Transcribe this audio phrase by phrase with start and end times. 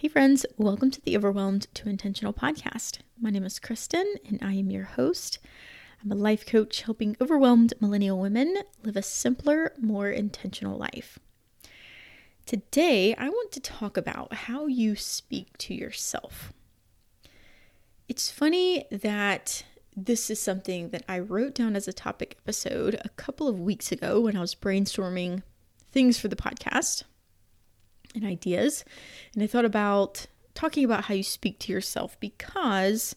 [0.00, 3.00] Hey, friends, welcome to the Overwhelmed to Intentional podcast.
[3.20, 5.38] My name is Kristen, and I am your host.
[6.02, 11.18] I'm a life coach helping overwhelmed millennial women live a simpler, more intentional life.
[12.46, 16.54] Today, I want to talk about how you speak to yourself.
[18.08, 19.64] It's funny that
[19.94, 23.92] this is something that I wrote down as a topic episode a couple of weeks
[23.92, 25.42] ago when I was brainstorming
[25.92, 27.02] things for the podcast
[28.14, 28.84] and ideas.
[29.34, 33.14] And I thought about talking about how you speak to yourself because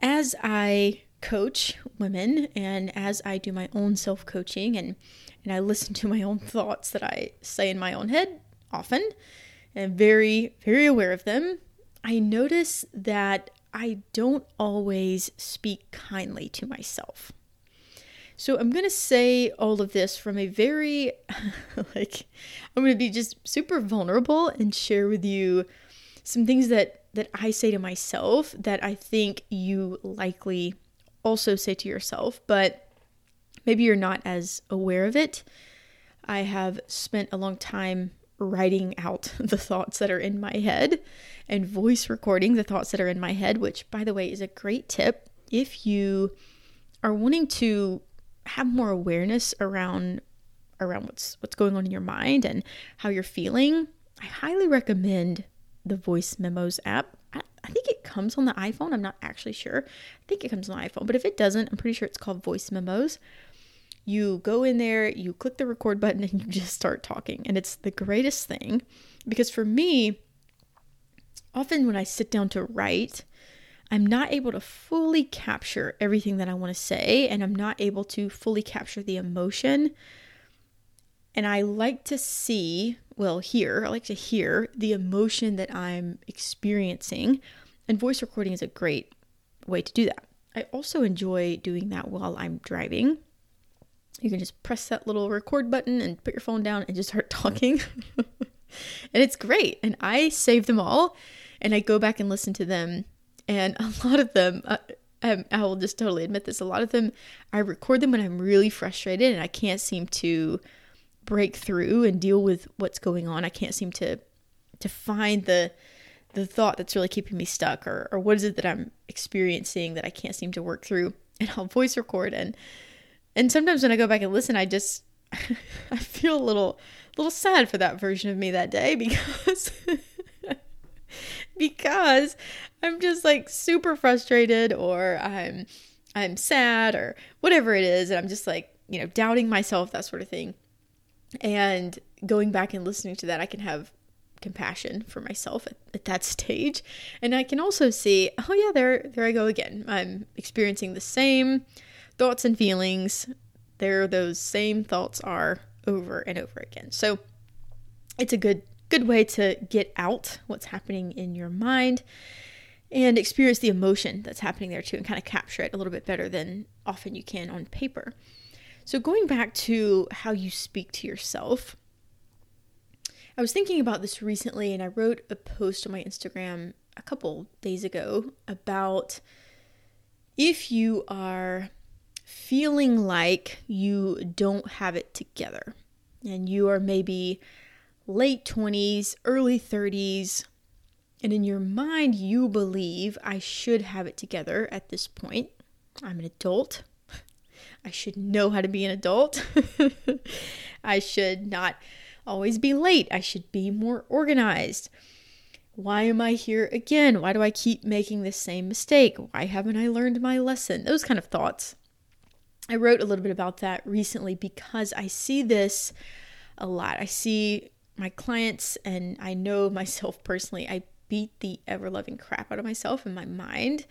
[0.00, 4.96] as I coach women and as I do my own self coaching and,
[5.44, 8.40] and I listen to my own thoughts that I say in my own head
[8.72, 9.06] often
[9.74, 11.58] and very, very aware of them,
[12.02, 17.32] I notice that I don't always speak kindly to myself.
[18.40, 21.12] So I'm going to say all of this from a very,
[21.94, 22.24] like,
[22.74, 25.66] I'm going to be just super vulnerable and share with you
[26.24, 30.74] some things that that I say to myself that I think you likely
[31.22, 32.88] also say to yourself, but
[33.66, 35.44] maybe you're not as aware of it.
[36.24, 41.02] I have spent a long time writing out the thoughts that are in my head
[41.46, 44.40] and voice recording the thoughts that are in my head, which, by the way, is
[44.40, 46.30] a great tip if you
[47.02, 48.00] are wanting to
[48.46, 50.20] have more awareness around
[50.80, 52.64] around what's what's going on in your mind and
[52.98, 53.88] how you're feeling,
[54.20, 55.44] I highly recommend
[55.84, 57.16] the Voice Memos app.
[57.32, 58.92] I, I think it comes on the iPhone.
[58.92, 59.84] I'm not actually sure.
[59.86, 62.18] I think it comes on the iPhone, but if it doesn't, I'm pretty sure it's
[62.18, 63.18] called Voice Memos.
[64.04, 67.42] You go in there, you click the record button, and you just start talking.
[67.46, 68.82] And it's the greatest thing
[69.28, 70.20] because for me,
[71.54, 73.24] often when I sit down to write,
[73.90, 77.80] I'm not able to fully capture everything that I want to say, and I'm not
[77.80, 79.90] able to fully capture the emotion.
[81.34, 86.18] And I like to see, well, hear, I like to hear the emotion that I'm
[86.28, 87.40] experiencing.
[87.88, 89.12] And voice recording is a great
[89.66, 90.24] way to do that.
[90.54, 93.18] I also enjoy doing that while I'm driving.
[94.20, 97.08] You can just press that little record button and put your phone down and just
[97.08, 97.80] start talking.
[98.16, 98.26] and
[99.22, 99.80] it's great.
[99.82, 101.16] And I save them all
[101.60, 103.04] and I go back and listen to them
[103.50, 104.76] and a lot of them, uh,
[105.22, 107.12] um, I will just totally admit this, a lot of them,
[107.52, 110.60] I record them when I'm really frustrated and I can't seem to
[111.24, 113.44] break through and deal with what's going on.
[113.44, 114.18] I can't seem to
[114.78, 115.72] to find the
[116.32, 119.94] the thought that's really keeping me stuck or, or what is it that I'm experiencing
[119.94, 121.12] that I can't seem to work through.
[121.40, 122.54] And I'll voice record and
[123.34, 125.02] and sometimes when I go back and listen, I just
[125.90, 126.78] I feel a little
[127.16, 129.72] little sad for that version of me that day because
[131.58, 132.36] because
[132.82, 135.66] I'm just like super frustrated or I'm
[136.14, 140.04] I'm sad or whatever it is and I'm just like, you know, doubting myself that
[140.04, 140.54] sort of thing.
[141.40, 143.92] And going back and listening to that, I can have
[144.40, 146.82] compassion for myself at, at that stage.
[147.22, 149.84] And I can also see, oh yeah, there there I go again.
[149.86, 151.64] I'm experiencing the same
[152.18, 153.28] thoughts and feelings.
[153.78, 156.90] There those same thoughts are over and over again.
[156.90, 157.18] So
[158.18, 162.02] it's a good good way to get out what's happening in your mind
[162.92, 165.92] and experience the emotion that's happening there too and kind of capture it a little
[165.92, 168.12] bit better than often you can on paper.
[168.84, 171.76] So, going back to how you speak to yourself,
[173.38, 177.02] I was thinking about this recently and I wrote a post on my Instagram a
[177.02, 179.20] couple days ago about
[180.36, 181.70] if you are
[182.24, 185.74] feeling like you don't have it together
[186.24, 187.40] and you are maybe
[188.10, 190.44] late 20s, early 30s,
[191.22, 195.50] and in your mind, you believe I should have it together at this point.
[196.02, 196.82] I'm an adult.
[197.84, 199.46] I should know how to be an adult.
[200.84, 201.76] I should not
[202.26, 203.08] always be late.
[203.10, 204.88] I should be more organized.
[205.74, 207.20] Why am I here again?
[207.20, 209.16] Why do I keep making the same mistake?
[209.18, 210.84] Why haven't I learned my lesson?
[210.84, 211.76] Those kind of thoughts.
[212.68, 215.92] I wrote a little bit about that recently because I see this
[216.56, 216.98] a lot.
[217.00, 222.50] I see my clients and I know myself personally, I beat the ever loving crap
[222.52, 223.86] out of myself in my mind.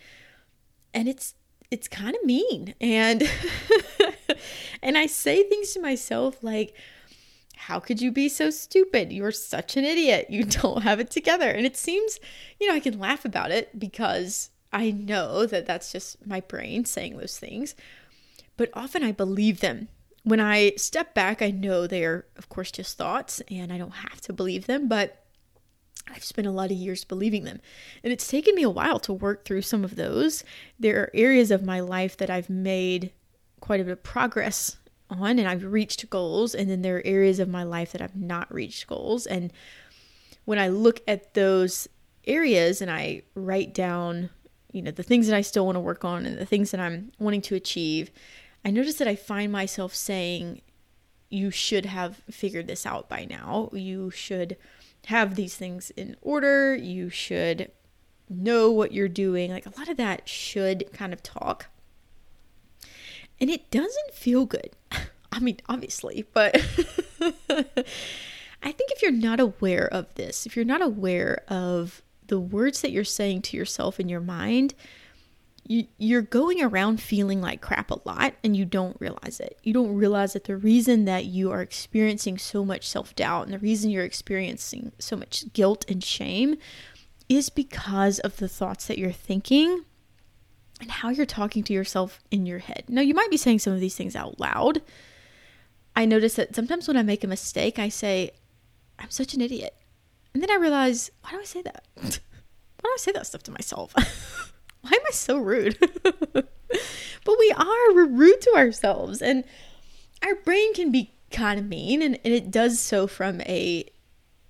[0.92, 1.34] And it's
[1.70, 2.74] it's kind of mean.
[2.80, 3.22] And
[4.82, 6.74] and I say things to myself like
[7.56, 9.12] how could you be so stupid?
[9.12, 10.28] You're such an idiot.
[10.30, 11.50] You don't have it together.
[11.50, 12.18] And it seems,
[12.58, 16.86] you know, I can laugh about it because I know that that's just my brain
[16.86, 17.74] saying those things.
[18.56, 19.88] But often I believe them
[20.22, 23.90] when I step back, I know they are, of course, just thoughts and I don't
[23.90, 25.24] have to believe them, but
[26.08, 27.60] I've spent a lot of years believing them.
[28.02, 30.44] And it's taken me a while to work through some of those.
[30.78, 33.12] There are areas of my life that I've made
[33.60, 34.76] quite a bit of progress
[35.08, 36.54] on and I've reached goals.
[36.54, 39.26] And then there are areas of my life that I've not reached goals.
[39.26, 39.52] And
[40.44, 41.88] when I look at those
[42.26, 44.30] areas and I write down,
[44.72, 46.80] you know, the things that I still want to work on and the things that
[46.80, 48.10] I'm wanting to achieve,
[48.64, 50.60] I notice that I find myself saying,
[51.30, 53.70] you should have figured this out by now.
[53.72, 54.56] You should
[55.06, 56.74] have these things in order.
[56.74, 57.70] You should
[58.28, 59.50] know what you're doing.
[59.50, 61.66] Like a lot of that should kind of talk.
[63.40, 64.70] And it doesn't feel good.
[65.32, 66.56] I mean, obviously, but
[68.62, 72.80] I think if you're not aware of this, if you're not aware of the words
[72.82, 74.74] that you're saying to yourself in your mind,
[75.70, 79.56] you, you're going around feeling like crap a lot and you don't realize it.
[79.62, 83.54] You don't realize that the reason that you are experiencing so much self doubt and
[83.54, 86.56] the reason you're experiencing so much guilt and shame
[87.28, 89.84] is because of the thoughts that you're thinking
[90.80, 92.86] and how you're talking to yourself in your head.
[92.88, 94.82] Now, you might be saying some of these things out loud.
[95.94, 98.32] I notice that sometimes when I make a mistake, I say,
[98.98, 99.76] I'm such an idiot.
[100.34, 101.84] And then I realize, why do I say that?
[101.94, 103.94] why do I say that stuff to myself?
[104.82, 105.78] why am I so rude?
[106.32, 109.20] but we are, we're rude to ourselves.
[109.22, 109.44] And
[110.22, 113.84] our brain can be kind of mean, and, and it does so from a,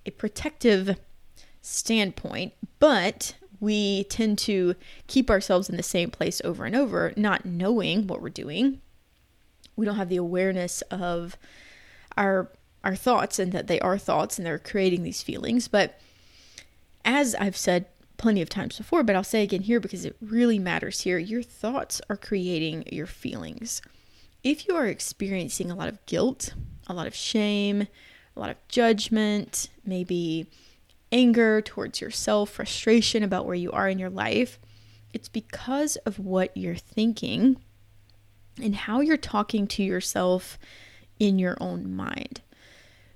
[0.07, 0.99] a protective
[1.63, 4.75] standpoint, but we tend to
[5.07, 8.81] keep ourselves in the same place over and over, not knowing what we're doing.
[9.77, 11.37] We don't have the awareness of
[12.17, 12.51] our
[12.83, 15.69] our thoughts and that they are thoughts and they're creating these feelings.
[15.69, 16.01] But
[17.05, 17.85] as I've said
[18.21, 21.43] plenty of times before, but I'll say again here because it really matters here, your
[21.43, 23.81] thoughts are creating your feelings.
[24.45, 26.53] If you are experiencing a lot of guilt,
[26.87, 27.89] a lot of shame,
[28.37, 30.47] a lot of judgment, maybe
[31.11, 34.59] anger towards yourself, frustration about where you are in your life,
[35.15, 37.57] it's because of what you're thinking
[38.63, 40.59] and how you're talking to yourself
[41.19, 42.43] in your own mind.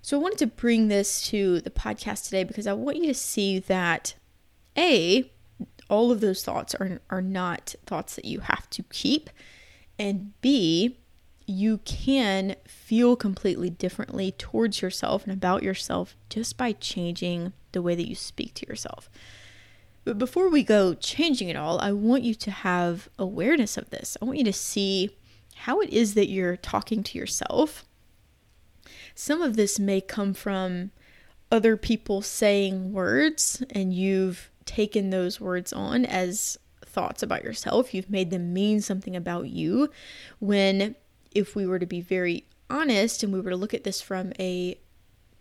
[0.01, 3.15] So I wanted to bring this to the podcast today because I want you to
[3.15, 4.15] see that
[4.77, 5.31] A,
[5.89, 9.31] all of those thoughts are, are not thoughts that you have to keep,
[9.99, 10.99] and B,
[11.47, 17.95] you can feel completely differently towards yourself and about yourself just by changing the way
[17.95, 19.11] that you speak to yourself.
[20.05, 24.17] But before we go changing it all, I want you to have awareness of this.
[24.21, 25.17] I want you to see
[25.55, 27.85] how it is that you're talking to yourself.
[29.15, 30.91] Some of this may come from
[31.51, 37.93] other people saying words, and you've taken those words on as thoughts about yourself.
[37.93, 39.91] You've made them mean something about you
[40.39, 40.95] when
[41.33, 44.33] if we were to be very honest and we were to look at this from
[44.39, 44.79] a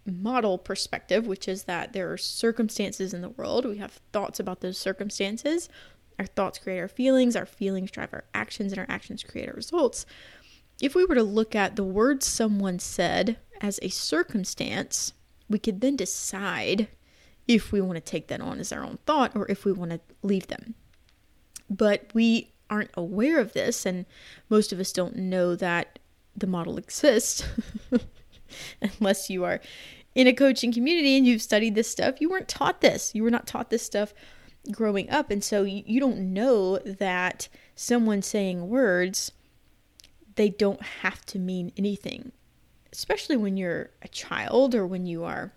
[0.05, 4.61] model perspective, which is that there are circumstances in the world, we have thoughts about
[4.61, 5.69] those circumstances.
[6.19, 9.55] Our thoughts create our feelings, our feelings drive our actions, and our actions create our
[9.55, 10.05] results.
[10.81, 15.13] If we were to look at the words someone said as a circumstance,
[15.49, 16.87] we could then decide
[17.47, 19.91] if we want to take that on as our own thought or if we want
[19.91, 20.75] to leave them.
[21.69, 24.05] But we aren't aware of this, and
[24.49, 25.99] most of us don't know that
[26.35, 27.43] the model exists
[28.99, 29.59] unless you are
[30.15, 32.21] in a coaching community and you've studied this stuff.
[32.21, 33.13] You weren't taught this.
[33.13, 34.13] You were not taught this stuff
[34.71, 35.29] growing up.
[35.29, 39.31] And so you, don't know that someone saying words,
[40.35, 42.31] they don't have to mean anything,
[42.91, 45.53] especially when you're a child or when you are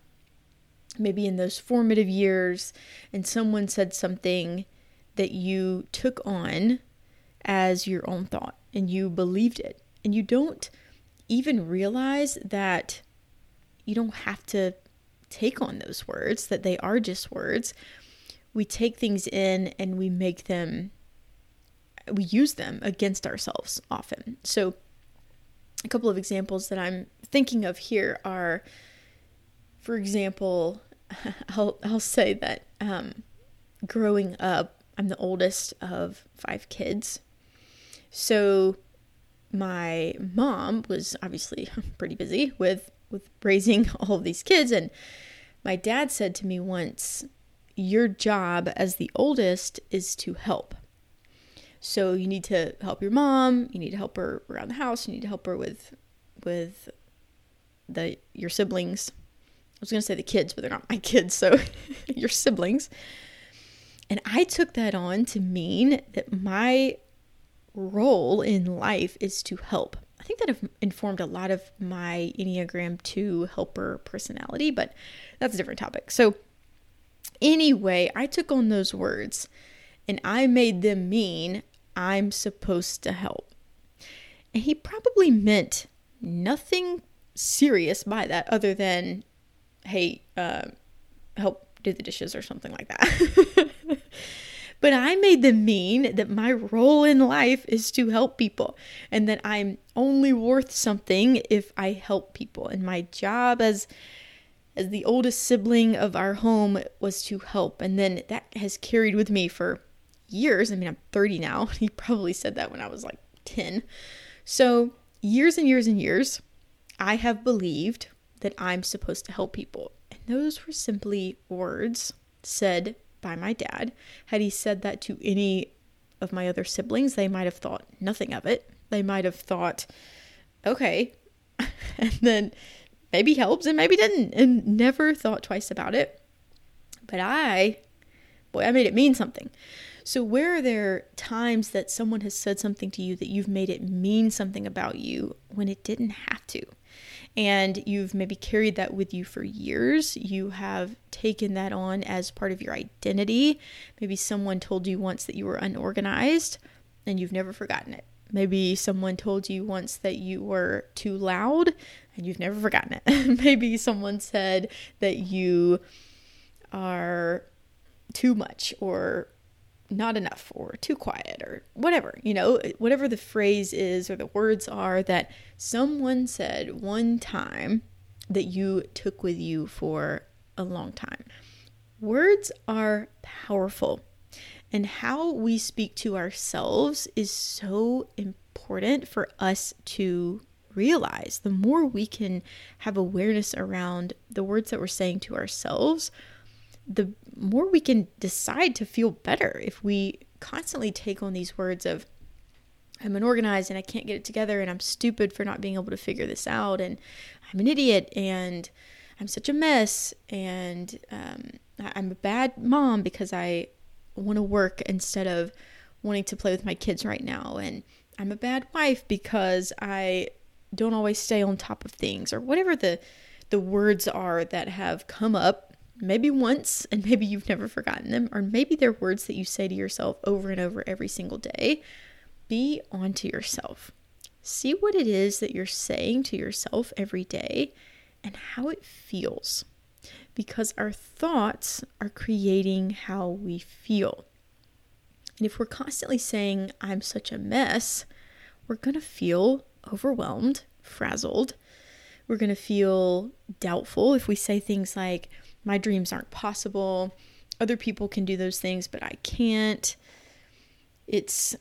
[0.99, 2.73] maybe in those formative years
[3.13, 4.65] and someone said something
[5.17, 6.79] that you took on
[7.45, 9.83] as your own thought and you believed it.
[10.05, 10.69] And you don't
[11.29, 13.03] even realize that
[13.85, 14.75] you don't have to
[15.31, 17.75] take on those words, that they are just words.
[18.55, 20.91] We take things in and we make them,
[22.11, 24.37] we use them against ourselves often.
[24.45, 24.75] So,
[25.85, 28.63] a couple of examples that I'm thinking of here are,
[29.81, 30.81] for example,
[31.51, 33.23] I'll, I'll say that um,
[33.87, 37.21] growing up, I'm the oldest of five kids.
[38.11, 38.77] So
[39.53, 44.73] my mom was obviously pretty busy with with raising all of these kids.
[44.73, 44.91] And
[45.65, 47.25] my dad said to me once
[47.77, 50.75] your job as the oldest is to help.
[51.79, 55.07] So you need to help your mom you need to help her around the house
[55.07, 55.95] you need to help her with
[56.45, 56.89] with
[57.89, 59.13] the your siblings
[59.81, 61.59] was going to say the kids but they're not my kids so
[62.07, 62.91] your siblings
[64.09, 66.97] and i took that on to mean that my
[67.77, 69.97] role in life is to help.
[70.19, 74.95] I think that have informed a lot of my Enneagram 2 helper personality, but
[75.39, 76.11] that's a different topic.
[76.11, 76.35] So,
[77.41, 79.49] anyway, I took on those words
[80.09, 81.63] and I made them mean
[81.95, 83.53] I'm supposed to help.
[84.55, 85.87] And he probably meant
[86.21, 87.03] nothing
[87.35, 89.23] serious by that other than,
[89.87, 90.63] hey, uh,
[91.37, 93.71] help do the dishes or something like that.
[94.81, 98.77] but I made them mean that my role in life is to help people
[99.11, 102.69] and that I'm only worth something if I help people.
[102.69, 103.87] And my job as
[104.77, 107.81] as the oldest sibling of our home was to help.
[107.81, 109.81] And then that has carried with me for
[110.29, 110.71] years.
[110.71, 111.67] I mean, I'm 30 now.
[111.79, 113.83] He probably said that when I was like 10.
[114.45, 116.43] So, years and years and years,
[116.99, 118.09] I have believed
[118.41, 119.93] that I'm supposed to help people.
[120.11, 122.13] And those were simply words
[122.43, 123.93] said by my dad.
[124.27, 125.73] Had he said that to any
[126.21, 128.71] of my other siblings, they might have thought nothing of it.
[128.91, 129.87] They might have thought,
[130.67, 131.15] okay.
[131.99, 132.53] and then
[133.13, 136.21] maybe helps and maybe didn't, and never thought twice about it.
[137.07, 137.79] But I,
[138.53, 139.51] boy, I made it mean something.
[140.05, 143.69] So, where are there times that someone has said something to you that you've made
[143.69, 146.63] it mean something about you when it didn't have to?
[147.37, 150.17] And you've maybe carried that with you for years.
[150.17, 153.61] You have taken that on as part of your identity.
[154.01, 156.59] Maybe someone told you once that you were unorganized
[157.07, 158.05] and you've never forgotten it.
[158.33, 161.73] Maybe someone told you once that you were too loud
[162.17, 163.39] and you've never forgotten it.
[163.45, 164.69] Maybe someone said
[165.01, 165.81] that you
[166.73, 167.45] are
[168.13, 169.29] too much or
[169.91, 174.27] not enough or too quiet or whatever, you know, whatever the phrase is or the
[174.27, 177.83] words are that someone said one time
[178.29, 180.23] that you took with you for
[180.57, 181.25] a long time.
[182.01, 184.01] Words are powerful,
[184.73, 190.43] and how we speak to ourselves is so important for us to
[190.75, 191.41] realize.
[191.43, 192.43] The more we can
[192.79, 196.11] have awareness around the words that we're saying to ourselves,
[196.87, 199.61] the more we can decide to feel better.
[199.65, 202.07] If we constantly take on these words of
[203.03, 205.91] I'm unorganized and I can't get it together and I'm stupid for not being able
[205.91, 206.97] to figure this out and
[207.53, 208.69] I'm an idiot and
[209.21, 211.51] I'm such a mess and um,
[211.95, 213.69] I'm a bad mom because I
[214.15, 215.53] want to work instead of
[216.03, 217.83] wanting to play with my kids right now and
[218.19, 220.29] I'm a bad wife because I
[220.75, 222.99] don't always stay on top of things or whatever the
[223.51, 225.66] the words are that have come up
[226.01, 229.69] maybe once and maybe you've never forgotten them, or maybe they're words that you say
[229.69, 231.83] to yourself over and over every single day.
[232.49, 233.91] Be onto yourself.
[234.43, 237.73] See what it is that you're saying to yourself every day
[238.23, 239.65] and how it feels.
[240.35, 244.27] Because our thoughts are creating how we feel.
[245.39, 248.05] And if we're constantly saying, I'm such a mess,
[248.69, 251.55] we're going to feel overwhelmed, frazzled.
[252.29, 255.29] We're going to feel doubtful if we say things like,
[255.67, 257.15] my dreams aren't possible.
[257.61, 259.97] Other people can do those things, but I can't.
[261.07, 261.55] It's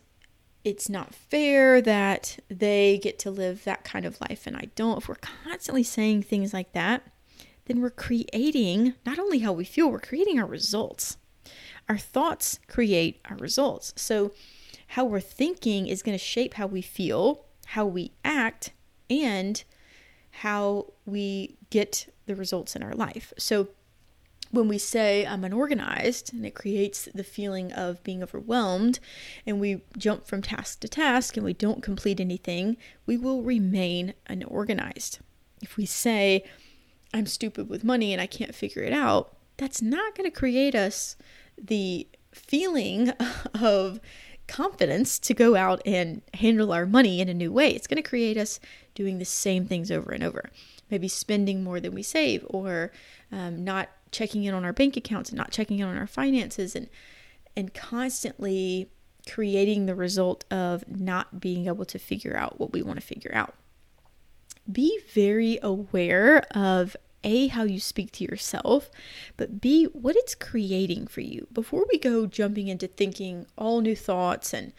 [0.63, 4.97] it's not fair that they get to live that kind of life and I don't.
[4.97, 7.03] If we're constantly saying things like that,
[7.65, 11.17] then we're creating not only how we feel, we're creating our results.
[11.87, 13.93] Our thoughts create our results.
[13.95, 14.31] So,
[14.89, 18.71] how we're thinking is going to shape how we feel, how we act,
[19.09, 19.63] and
[20.31, 23.33] how we get the results in our life.
[23.37, 23.69] So,
[24.55, 28.99] when we say I'm unorganized and it creates the feeling of being overwhelmed
[29.45, 34.13] and we jump from task to task and we don't complete anything, we will remain
[34.27, 35.19] unorganized.
[35.61, 36.43] If we say
[37.13, 40.75] I'm stupid with money and I can't figure it out, that's not going to create
[40.75, 41.15] us
[41.57, 43.09] the feeling
[43.61, 43.99] of
[44.47, 47.69] confidence to go out and handle our money in a new way.
[47.71, 48.59] It's going to create us
[48.93, 50.49] doing the same things over and over.
[50.89, 52.91] Maybe spending more than we save or
[53.31, 56.75] um, not checking in on our bank accounts and not checking in on our finances
[56.75, 56.87] and
[57.57, 58.89] and constantly
[59.29, 63.31] creating the result of not being able to figure out what we want to figure
[63.33, 63.55] out.
[64.71, 68.89] Be very aware of a how you speak to yourself,
[69.35, 71.47] but b what it's creating for you.
[71.51, 74.73] Before we go jumping into thinking all new thoughts and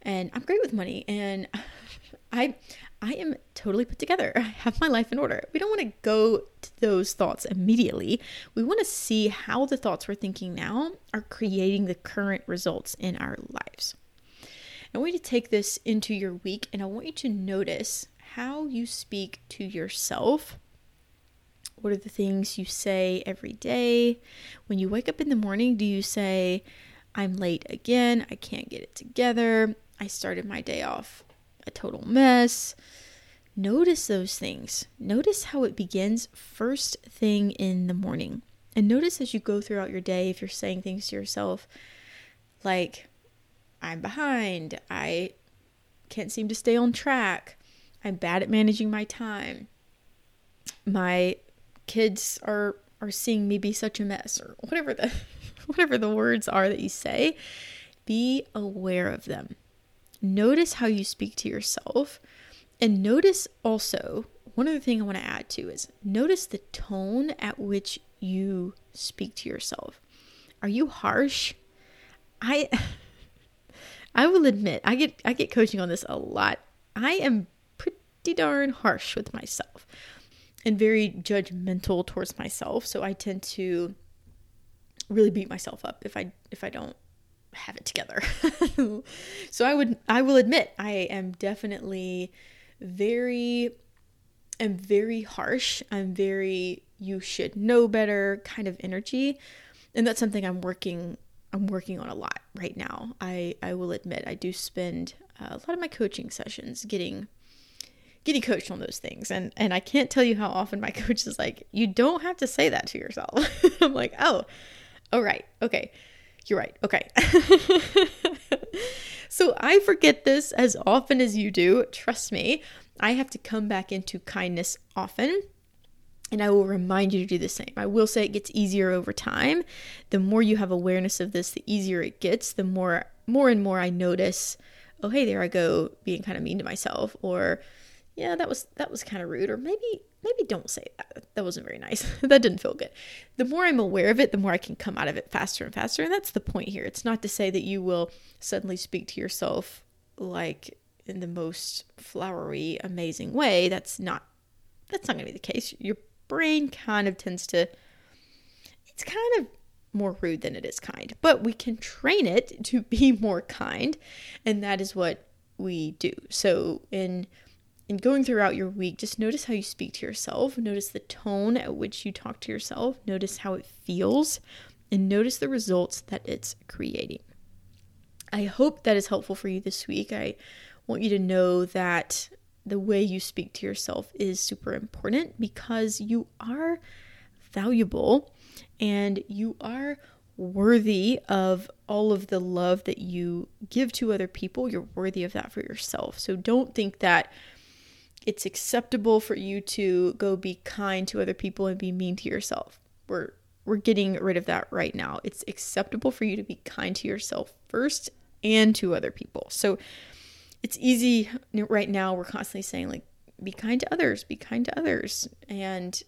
[0.00, 1.48] and I'm great with money and
[2.32, 2.56] I
[3.04, 4.32] I am totally put together.
[4.36, 5.42] I have my life in order.
[5.52, 8.20] We don't want to go to those thoughts immediately.
[8.54, 12.94] We want to see how the thoughts we're thinking now are creating the current results
[12.94, 13.96] in our lives.
[14.94, 18.06] I want you to take this into your week and I want you to notice
[18.34, 20.58] how you speak to yourself.
[21.74, 24.20] What are the things you say every day?
[24.66, 26.62] When you wake up in the morning, do you say,
[27.14, 31.24] I'm late again, I can't get it together, I started my day off
[31.66, 32.74] a total mess.
[33.54, 34.86] Notice those things.
[34.98, 38.42] Notice how it begins first thing in the morning.
[38.74, 41.68] And notice as you go throughout your day if you're saying things to yourself
[42.64, 43.08] like,
[43.82, 45.30] I'm behind, I
[46.08, 47.56] can't seem to stay on track,
[48.04, 49.68] I'm bad at managing my time,
[50.86, 51.36] my
[51.86, 55.12] kids are are seeing me be such a mess or whatever the
[55.66, 57.36] whatever the words are that you say,
[58.06, 59.56] be aware of them.
[60.22, 62.20] Notice how you speak to yourself
[62.80, 67.30] and notice also one other thing I want to add to is notice the tone
[67.38, 70.00] at which you speak to yourself.
[70.62, 71.54] Are you harsh?
[72.40, 72.68] I
[74.14, 76.58] I will admit, I get I get coaching on this a lot.
[76.94, 77.46] I am
[77.78, 79.86] pretty darn harsh with myself
[80.64, 83.94] and very judgmental towards myself, so I tend to
[85.08, 86.96] really beat myself up if I if I don't
[87.54, 88.22] have it together.
[89.50, 92.32] so I would I will admit I am definitely
[92.80, 93.70] very
[94.60, 95.82] am very harsh.
[95.90, 99.38] I'm very you should know better kind of energy.
[99.94, 101.16] And that's something I'm working
[101.52, 103.14] I'm working on a lot right now.
[103.20, 107.28] I I will admit I do spend a lot of my coaching sessions getting
[108.24, 111.26] getting coached on those things and and I can't tell you how often my coach
[111.26, 113.64] is like you don't have to say that to yourself.
[113.80, 114.44] I'm like, "Oh,
[115.12, 115.44] oh right.
[115.60, 115.90] Okay.
[116.46, 116.76] You're right.
[116.84, 117.08] Okay."
[119.28, 121.84] so I forget this as often as you do.
[121.92, 122.62] Trust me.
[123.00, 125.42] I have to come back into kindness often
[126.32, 127.72] and I will remind you to do the same.
[127.76, 129.62] I will say it gets easier over time.
[130.10, 132.54] The more you have awareness of this, the easier it gets.
[132.54, 134.56] The more more and more I notice,
[135.02, 137.60] oh hey, there I go being kind of mean to myself or
[138.16, 141.24] yeah, that was that was kind of rude or maybe maybe don't say that.
[141.34, 142.06] That wasn't very nice.
[142.22, 142.90] that didn't feel good.
[143.36, 145.64] The more I'm aware of it, the more I can come out of it faster
[145.64, 146.02] and faster.
[146.02, 146.84] And that's the point here.
[146.84, 148.10] It's not to say that you will
[148.40, 149.82] suddenly speak to yourself
[150.16, 153.68] like in the most flowery, amazing way.
[153.68, 154.24] That's not
[154.92, 155.74] that's not going to be the case.
[155.78, 155.96] Your
[156.28, 157.68] brain kind of tends to,
[158.86, 159.46] it's kind of
[159.92, 163.96] more rude than it is kind, but we can train it to be more kind,
[164.44, 166.12] and that is what we do.
[166.30, 167.26] So in
[167.88, 171.56] in going throughout your week, just notice how you speak to yourself, notice the tone
[171.56, 174.40] at which you talk to yourself, notice how it feels,
[174.90, 177.20] and notice the results that it's creating.
[178.32, 180.12] I hope that is helpful for you this week.
[180.12, 180.36] I
[180.86, 182.28] want you to know that
[182.64, 186.80] the way you speak to yourself is super important because you are
[187.52, 188.32] valuable
[188.80, 189.98] and you are
[190.36, 194.68] worthy of all of the love that you give to other people.
[194.68, 196.18] You're worthy of that for yourself.
[196.18, 197.30] So don't think that
[198.26, 202.28] it's acceptable for you to go be kind to other people and be mean to
[202.28, 202.80] yourself.
[203.08, 203.32] We're
[203.64, 205.20] we're getting rid of that right now.
[205.22, 208.10] It's acceptable for you to be kind to yourself first
[208.42, 209.46] and to other people.
[209.50, 209.78] So
[210.64, 212.12] it's easy right now.
[212.14, 213.04] We're constantly saying like
[213.42, 215.28] be kind to others be kind to others.
[215.48, 216.00] And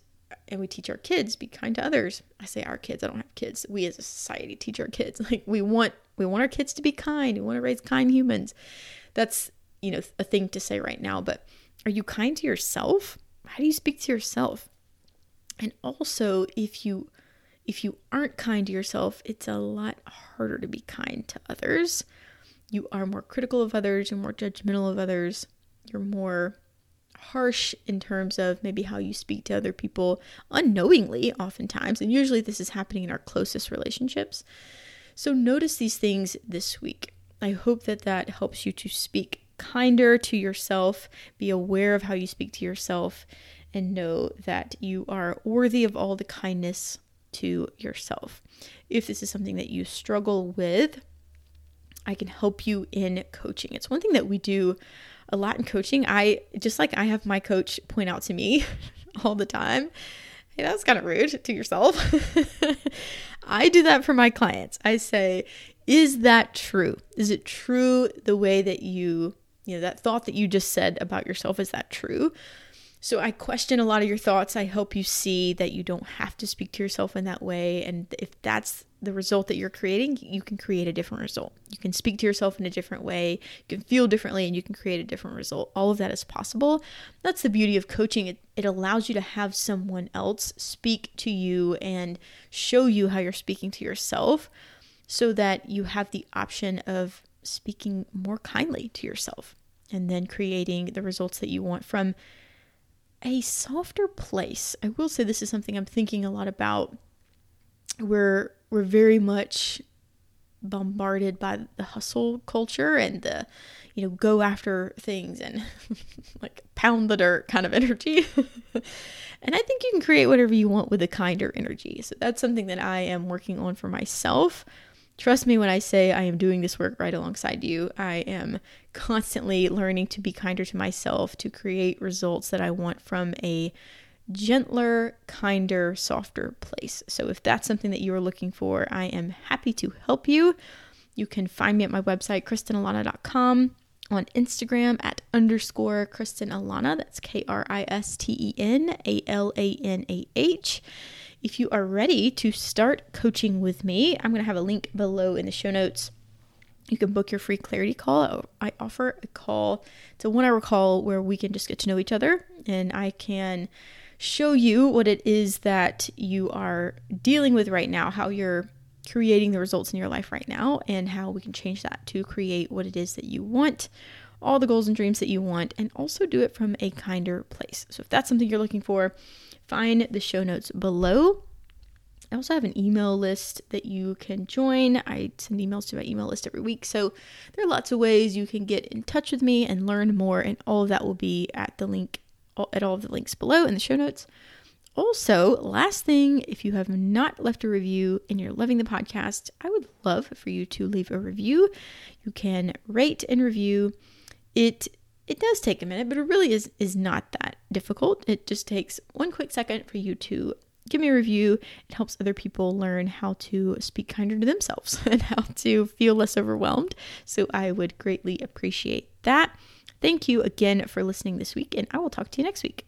[0.49, 2.23] and we teach our kids be kind to others.
[2.41, 3.67] I say our kids i don't have kids.
[3.69, 5.21] We as a society teach our kids.
[5.31, 7.37] Like we want we want our kids to be kind.
[7.37, 8.55] We want to raise kind humans.
[9.15, 9.51] That's
[9.85, 11.47] you know a thing to say right now but
[11.87, 14.69] are you kind to yourself how do you speak to yourself
[15.59, 17.11] and also if you
[17.67, 22.05] if you aren't kind to yourself it's a lot harder to be kind to others
[22.75, 25.47] you are more critical of others, you're more judgmental of others,
[25.91, 26.59] you're more
[27.17, 30.21] harsh in terms of maybe how you speak to other people
[30.51, 32.01] unknowingly, oftentimes.
[32.01, 34.43] And usually this is happening in our closest relationships.
[35.15, 37.15] So notice these things this week.
[37.41, 42.15] I hope that that helps you to speak kinder to yourself, be aware of how
[42.15, 43.27] you speak to yourself,
[43.73, 46.99] and know that you are worthy of all the kindness
[47.33, 48.43] to yourself.
[48.89, 51.01] If this is something that you struggle with,
[52.07, 53.73] I can help you in coaching.
[53.75, 54.77] It's one thing that we do
[55.31, 56.05] a lot in coaching.
[56.07, 58.65] I just like I have my coach point out to me
[59.25, 59.91] all the time.
[60.57, 61.97] Hey, that's kind of rude to yourself.
[63.47, 64.79] I do that for my clients.
[64.85, 65.45] I say,
[65.87, 66.97] is that true?
[67.17, 70.99] Is it true the way that you, you know, that thought that you just said
[71.01, 72.33] about yourself, is that true?
[73.01, 74.57] So I question a lot of your thoughts.
[74.57, 77.85] I help you see that you don't have to speak to yourself in that way.
[77.85, 81.53] And if that's the result that you're creating, you can create a different result.
[81.71, 83.33] You can speak to yourself in a different way,
[83.69, 85.71] you can feel differently, and you can create a different result.
[85.77, 86.83] All of that is possible.
[87.23, 88.27] That's the beauty of coaching.
[88.27, 93.19] It, it allows you to have someone else speak to you and show you how
[93.19, 94.49] you're speaking to yourself
[95.07, 99.57] so that you have the option of speaking more kindly to yourself
[99.93, 102.15] and then creating the results that you want from
[103.23, 104.77] a softer place.
[104.83, 106.97] I will say this is something I'm thinking a lot about.
[107.99, 109.81] We're we're very much
[110.65, 113.47] bombarded by the hustle culture and the
[113.95, 115.63] you know go after things and
[116.43, 118.27] like pound the dirt kind of energy
[118.75, 122.41] and i think you can create whatever you want with a kinder energy so that's
[122.41, 124.65] something that i am working on for myself
[125.17, 127.91] Trust me when I say I am doing this work right alongside you.
[127.97, 128.59] I am
[128.93, 133.73] constantly learning to be kinder to myself, to create results that I want from a
[134.33, 137.03] gentler, kinder, softer place.
[137.09, 140.57] So if that's something that you are looking for, I am happy to help you.
[141.15, 143.71] You can find me at my website, kristenalanah.com,
[144.11, 146.97] on Instagram at underscore Kristen Alanah.
[146.99, 150.83] That's K R I S T E N A L A N A H.
[151.45, 154.89] If you are ready to start coaching with me, I'm going to have a link
[154.97, 156.11] below in the show notes.
[156.89, 158.47] You can book your free clarity call.
[158.63, 161.89] I offer a call, it's a one hour call where we can just get to
[161.91, 163.69] know each other and I can
[164.17, 168.71] show you what it is that you are dealing with right now, how you're
[169.11, 172.25] creating the results in your life right now, and how we can change that to
[172.25, 173.91] create what it is that you want,
[174.41, 177.43] all the goals and dreams that you want, and also do it from a kinder
[177.43, 177.85] place.
[177.91, 179.13] So, if that's something you're looking for,
[179.67, 181.45] find the show notes below.
[182.33, 184.97] I also have an email list that you can join.
[185.07, 186.85] I send emails to my email list every week.
[186.85, 187.13] So
[187.55, 190.41] there are lots of ways you can get in touch with me and learn more,
[190.41, 192.21] and all of that will be at the link
[192.73, 194.27] at all of the links below in the show notes.
[194.97, 199.51] Also, last thing, if you have not left a review and you're loving the podcast,
[199.61, 201.69] I would love for you to leave a review.
[202.23, 203.93] You can rate and review.
[204.55, 204.87] It
[205.27, 208.25] it does take a minute, but it really is is not that difficult.
[208.27, 210.55] It just takes one quick second for you to
[210.89, 211.59] give me a review.
[211.89, 216.15] It helps other people learn how to speak kinder to themselves and how to feel
[216.15, 216.95] less overwhelmed.
[217.25, 219.57] So I would greatly appreciate that.
[220.01, 222.85] Thank you again for listening this week, and I will talk to you next week.